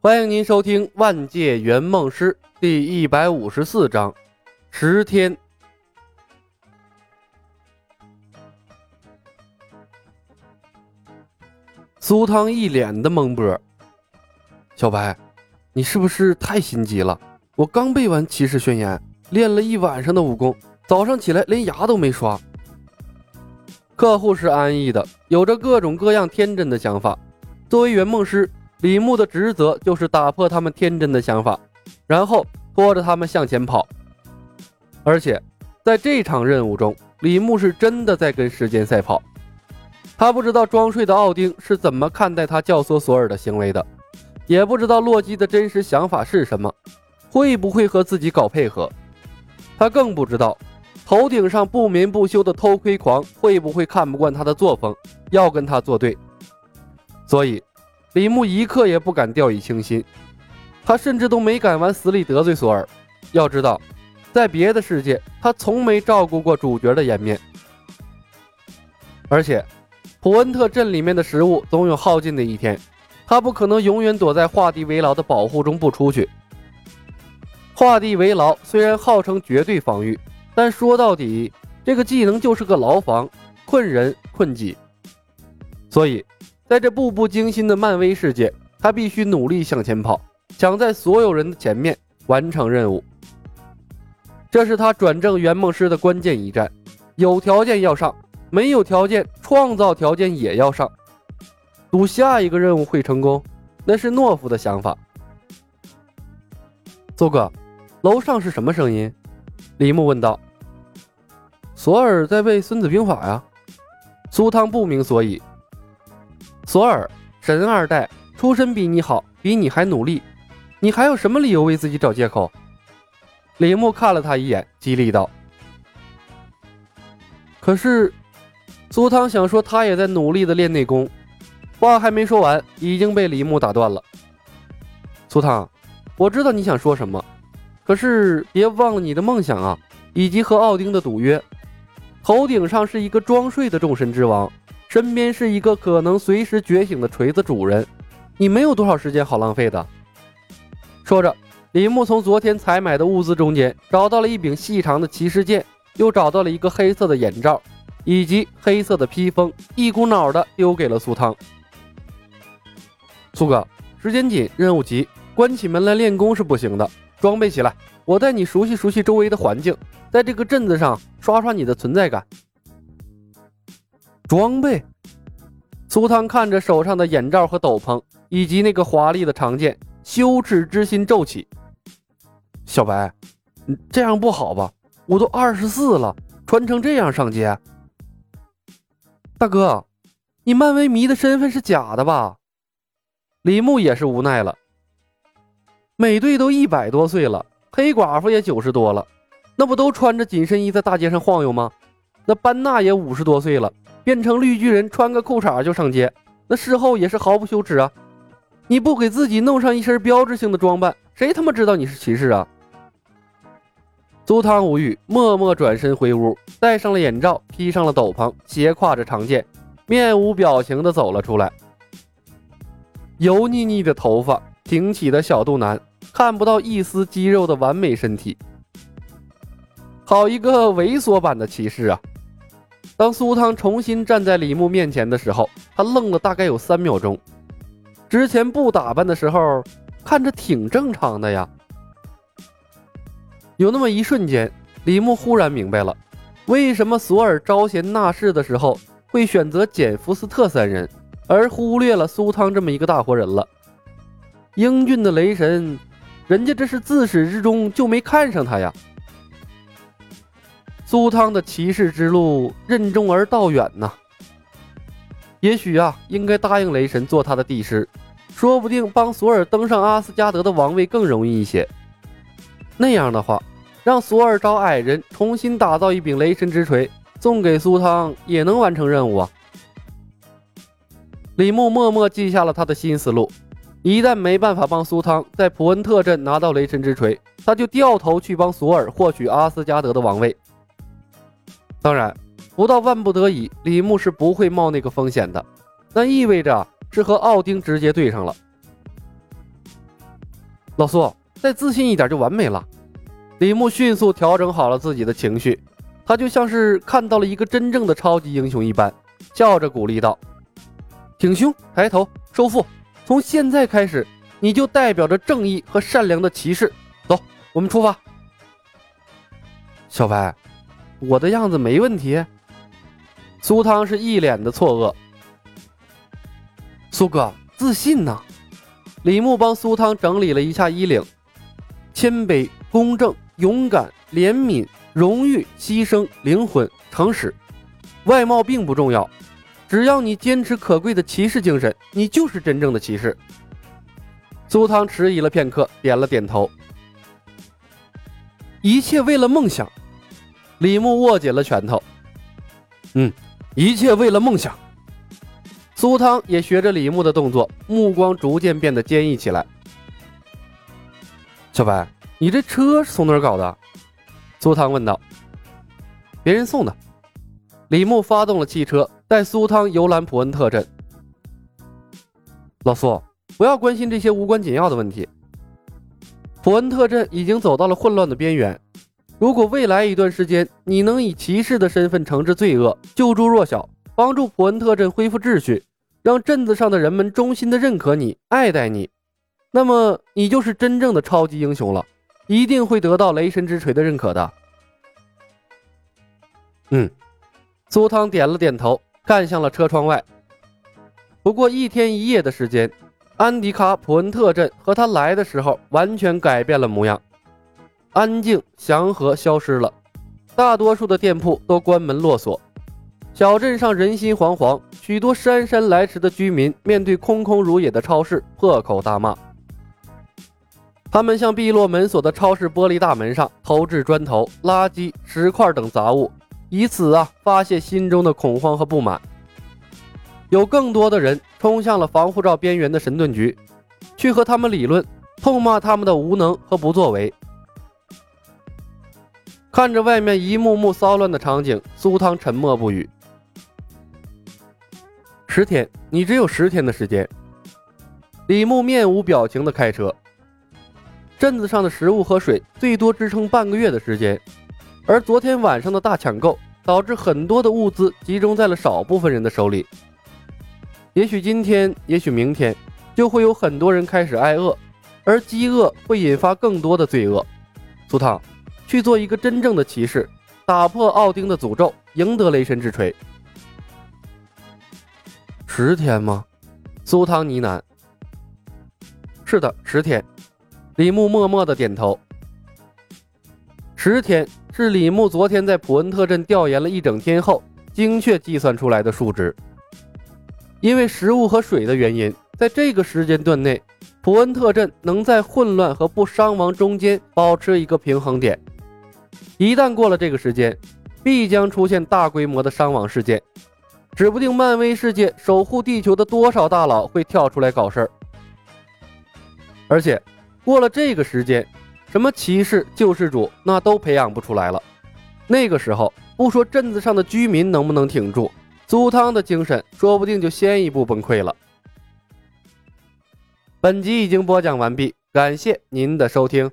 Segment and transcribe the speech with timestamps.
[0.00, 4.14] 欢迎您收听《万界圆梦师》第一百五十四章：
[4.70, 5.36] 十天。
[11.98, 13.60] 苏汤一脸的懵波。
[14.76, 15.18] 小白，
[15.72, 17.18] 你是不是太心急了？
[17.56, 20.54] 我刚背完骑士宣言，练了一晚上的武功，
[20.86, 22.40] 早上起来连牙都没刷。
[23.96, 27.18] 客户是安逸的，有着各种各样天真的想法。
[27.68, 28.48] 作为圆梦师。
[28.80, 31.58] 李牧的职责就是打破他们天真的想法，
[32.06, 32.46] 然后
[32.76, 33.86] 拖着他们向前跑。
[35.02, 35.40] 而且，
[35.84, 39.20] 在这场任务中，李牧是真的在跟时间赛跑。
[40.16, 43.84] 他不知道装睡的奥丁是怎么看待他教唆索尔的行为的，
[44.46, 46.72] 也不知道洛基的真实想法是什么，
[47.30, 48.88] 会不会和自己搞配合。
[49.76, 50.56] 他更不知道，
[51.04, 54.94] 头顶上不眠不休的偷窥狂会不会看不惯他的作风，
[55.30, 56.16] 要跟他作对。
[57.26, 57.60] 所以。
[58.14, 60.02] 李牧一刻也不敢掉以轻心，
[60.84, 62.88] 他甚至都没敢往死里得罪索尔。
[63.32, 63.80] 要知道，
[64.32, 67.38] 在别的世界，他从没照顾过主角的颜面。
[69.28, 69.62] 而且，
[70.20, 72.80] 普恩特镇里面的食物总有耗尽的一天，
[73.26, 76.28] 他不可能永远躲在画地为牢的保护中不出去。
[77.74, 80.18] 画地为牢虽然号称绝对防御，
[80.54, 81.52] 但说到底，
[81.84, 83.28] 这个技能就是个牢房，
[83.66, 84.74] 困人困己。
[85.90, 86.24] 所以。
[86.68, 90.20] 在这步步惊心的漫威世界，他必须努力向前跑，
[90.58, 93.02] 抢在所有人的前面完成任务。
[94.50, 96.70] 这是他转正圆梦师的关键一战，
[97.16, 98.14] 有条件要上，
[98.50, 100.86] 没有条件创造条件也要上。
[101.90, 103.42] 赌下一个任务会成功，
[103.86, 104.94] 那是懦夫的想法。
[107.16, 107.50] 邹哥，
[108.02, 109.10] 楼上是什么声音？
[109.78, 110.38] 李牧问道。
[111.74, 113.42] 索尔在背《孙子兵法》呀。
[114.30, 115.40] 苏汤不明所以。
[116.68, 120.20] 索尔，神二代出身比你好，比你还努力，
[120.80, 122.52] 你还有什么理由为自己找借口？
[123.56, 125.30] 李牧看了他一眼，激励道
[127.58, 128.12] ：“可是，
[128.90, 131.08] 苏汤想说他也在努力的练内功，
[131.80, 134.04] 话还没说完，已经被李牧打断了。
[135.26, 135.66] 苏汤，
[136.18, 137.24] 我知道你想说什么，
[137.82, 139.78] 可是别忘了你的梦想啊，
[140.12, 141.42] 以及和奥丁的赌约。
[142.22, 144.52] 头顶上是一个装睡的众神之王。”
[144.88, 147.86] 身边是一个可能随时觉醒的锤子主人，
[148.38, 149.86] 你没有多少时间好浪费的。
[151.04, 151.34] 说着，
[151.72, 155.62] 李牧从昨天采买的物资中间找到了一柄细长的骑士剑，
[155.96, 157.60] 又找到了一个黑色的眼罩，
[158.04, 161.36] 以及黑色的披风，一股脑的丢给了苏汤。
[163.34, 163.66] 苏哥，
[164.02, 167.74] 时间紧，任务急，关起门来练功是不行的，装备起来，
[168.06, 169.76] 我带你熟悉熟悉周围的环境，
[170.10, 172.24] 在这个镇子上刷刷你的存在感。
[174.28, 174.84] 装备，
[175.88, 179.74] 苏汤看着手上的眼罩和斗篷，以及那个华丽的长剑，
[180.04, 181.48] 羞耻之心骤起。
[182.66, 183.10] 小白，
[183.90, 184.70] 这样不好吧？
[185.06, 186.14] 我都二十四了，
[186.46, 187.58] 穿成这样上街。
[189.38, 189.86] 大哥，
[190.44, 192.36] 你漫威迷的身份是假的吧？
[193.40, 194.54] 李牧也是无奈了。
[195.96, 199.06] 美队都一百多岁了，黑寡妇也九十多了，
[199.56, 201.72] 那不都穿着紧身衣在大街上晃悠吗？
[202.26, 203.72] 那班纳也五十多岁了。
[204.08, 206.10] 变成绿巨人，穿个裤衩就上街，
[206.46, 207.92] 那事后也是毫不羞耻啊！
[208.66, 212.48] 你不给自己弄上一身标志性的装扮，谁他妈知道你是骑士啊？
[214.24, 219.44] 苏汤无语，默默转身回屋，戴上了眼罩，披上了斗篷，斜挎着长剑，
[219.84, 221.52] 面无表情地走了出来。
[223.18, 225.78] 油腻腻的头发，挺起的小肚腩，
[226.14, 228.38] 看不到一丝肌肉的完美身体，
[230.06, 232.00] 好一个猥琐版的骑士啊！
[232.98, 237.16] 当苏汤重新站在李牧面前的时候，他愣了大概有三秒钟。
[238.08, 239.62] 之前不打扮的时候，
[240.04, 241.48] 看着挺正常的呀。
[243.56, 244.50] 有那么一瞬间，
[244.82, 245.96] 李牧忽然明白了，
[246.46, 248.76] 为什么索尔招贤纳士的时候
[249.12, 250.88] 会选择简·福斯特三人，
[251.28, 253.46] 而忽略了苏汤这么一个大活人了。
[254.56, 255.78] 英俊的雷神，
[256.26, 258.74] 人家这是自始至终就没看上他呀。
[260.90, 263.92] 苏汤的骑士之路任重而道远呐，
[265.40, 267.86] 也许啊，应该答应雷神做他的帝师，
[268.34, 271.68] 说不定帮索尔登上阿斯加德的王位更容易一些。
[272.78, 273.38] 那样的话，
[273.84, 279.28] 让索尔找矮人重新打造一柄雷神之锤，送给苏汤也能完成任务啊。
[281.36, 283.30] 李牧默默记下了他的新思路，
[283.82, 290.34] 一旦没办法帮苏汤在普恩特镇拿到雷神之锤，他就掉头去帮索尔获取阿斯加德的王位。
[291.80, 292.14] 当然，
[292.56, 295.44] 不到万不得已，李牧是不会冒那个风险的。
[295.92, 298.34] 那意味着是和奥丁直接对上了。
[300.76, 302.64] 老苏，再自信一点就完美了。
[303.38, 305.58] 李牧迅速调整好了自己的情绪，
[306.04, 308.92] 他就像是看到了一个真正的超级英雄一般，
[309.32, 310.18] 笑着鼓励道
[311.18, 312.64] ：“挺胸，抬头，收腹。
[313.06, 314.06] 从现在开始，
[314.40, 316.72] 你就代表着正义和善良的骑士。
[317.06, 317.18] 走，
[317.52, 317.96] 我们出发。”
[319.88, 320.34] 小白，
[321.00, 322.24] 我的样子没问题。
[323.40, 324.94] 苏汤是一脸的错愕。
[326.90, 328.20] 苏哥，自信呢？
[329.04, 331.02] 李牧帮苏汤整理了一下衣领，
[331.94, 337.32] 谦卑、公正、勇敢、怜悯、荣誉、牺牲、灵魂、诚实，
[338.04, 339.08] 外貌并不重要，
[339.68, 343.16] 只要你坚持可贵的骑士精神，你就是真正的骑士。
[344.48, 346.50] 苏汤迟疑了片刻，点了点头。
[348.62, 349.70] 一切为了梦想。
[350.58, 351.82] 李牧握紧了拳头。
[352.94, 353.12] 嗯，
[353.54, 354.56] 一切为了梦想。
[355.74, 359.46] 苏汤也学着李牧的动作，目光逐渐变得坚毅起来。
[361.52, 361.86] 小白，
[362.18, 363.58] 你这车是从哪儿搞的？
[364.40, 365.00] 苏汤问道。
[366.22, 366.76] 别人送的。
[367.68, 370.66] 李牧发动了汽车，带苏汤游览普恩特镇。
[372.64, 373.00] 老苏，
[373.36, 375.08] 不要关心这些无关紧要的问题。
[376.42, 378.60] 普恩特镇已经走到了混乱的边缘。
[379.18, 385.64] 如果未来一段时间你能以骑士的身份惩治罪恶、救助弱小、帮助普恩特镇恢复秩序，
[386.02, 388.88] 让镇子上的人们衷心的认可你、爱戴你，
[389.50, 391.84] 那么你就是真正的超级英雄了，
[392.28, 394.32] 一定会得到雷神之锤的认可的。
[396.70, 396.88] 嗯，
[397.70, 400.02] 苏汤点了点头，看向了车窗外。
[401.24, 402.70] 不过一天一夜的时间，
[403.16, 407.02] 安迪卡普恩特镇和他来的时候完全改变了模样。
[407.98, 409.72] 安静祥和消失了，
[410.36, 412.40] 大多数的店铺都关门落锁，
[413.12, 419.16] 小镇上人心惶惶，许多姗姗来迟的居民面对空空如也的超市破口大骂。
[420.92, 426.08] 他们向闭落门锁的超市玻璃大门上投掷砖头、垃圾、石块等杂物，
[426.50, 429.02] 以此啊发泄心中的恐慌和不满。
[430.28, 433.36] 有更多的人冲向了防护罩边缘的神盾局，
[433.96, 434.86] 去和他们理论，
[435.20, 437.12] 痛骂他们的无能和不作为。
[439.58, 442.88] 看着外面一幕幕骚乱的场景，苏汤沉默不语。
[445.26, 447.08] 十天，你只有十天的时间。
[448.28, 449.92] 李牧面无表情的开车。
[451.18, 454.16] 镇子上的食物和水最多支撑半个月的时间，
[454.86, 459.66] 而昨天晚上的大抢购导致很多的物资集中在了少部分人的手里。
[460.92, 462.54] 也许今天，也许明天，
[462.94, 464.56] 就会有很多人开始挨饿，
[465.02, 467.26] 而饥饿会引发更多的罪恶。
[467.88, 468.22] 苏汤。
[468.68, 470.06] 去做一个真正的骑士，
[470.44, 472.94] 打破奥丁的诅咒，赢得雷神之锤。
[475.46, 476.22] 十天吗？
[476.84, 477.60] 苏汤呢喃。
[479.24, 480.04] 是的，十天。
[480.76, 481.98] 李牧默默的点头。
[483.74, 487.42] 十天是李牧昨天在普恩特镇调研了一整天后，
[487.72, 489.34] 精确计算出来的数值。
[490.60, 493.62] 因为食物和水的原因，在这个时间段内，
[494.02, 498.38] 普恩特镇能在混乱和不伤亡中间保持一个平衡点。
[499.36, 500.56] 一旦过了这个时间，
[501.02, 503.22] 必将出现大规模的伤亡事件，
[503.94, 507.90] 指不定漫威世界守护地球的多少大佬会跳出来搞事儿。
[509.68, 510.00] 而且
[510.44, 511.46] 过了这个时间，
[511.90, 514.62] 什么骑士、救世主那都培养不出来了。
[515.26, 518.30] 那个时候，不说镇子上的居民能不能挺住，
[518.66, 521.34] 苏汤的精神说不定就先一步崩溃了。
[523.60, 526.50] 本集已经播讲完毕，感谢您的收听。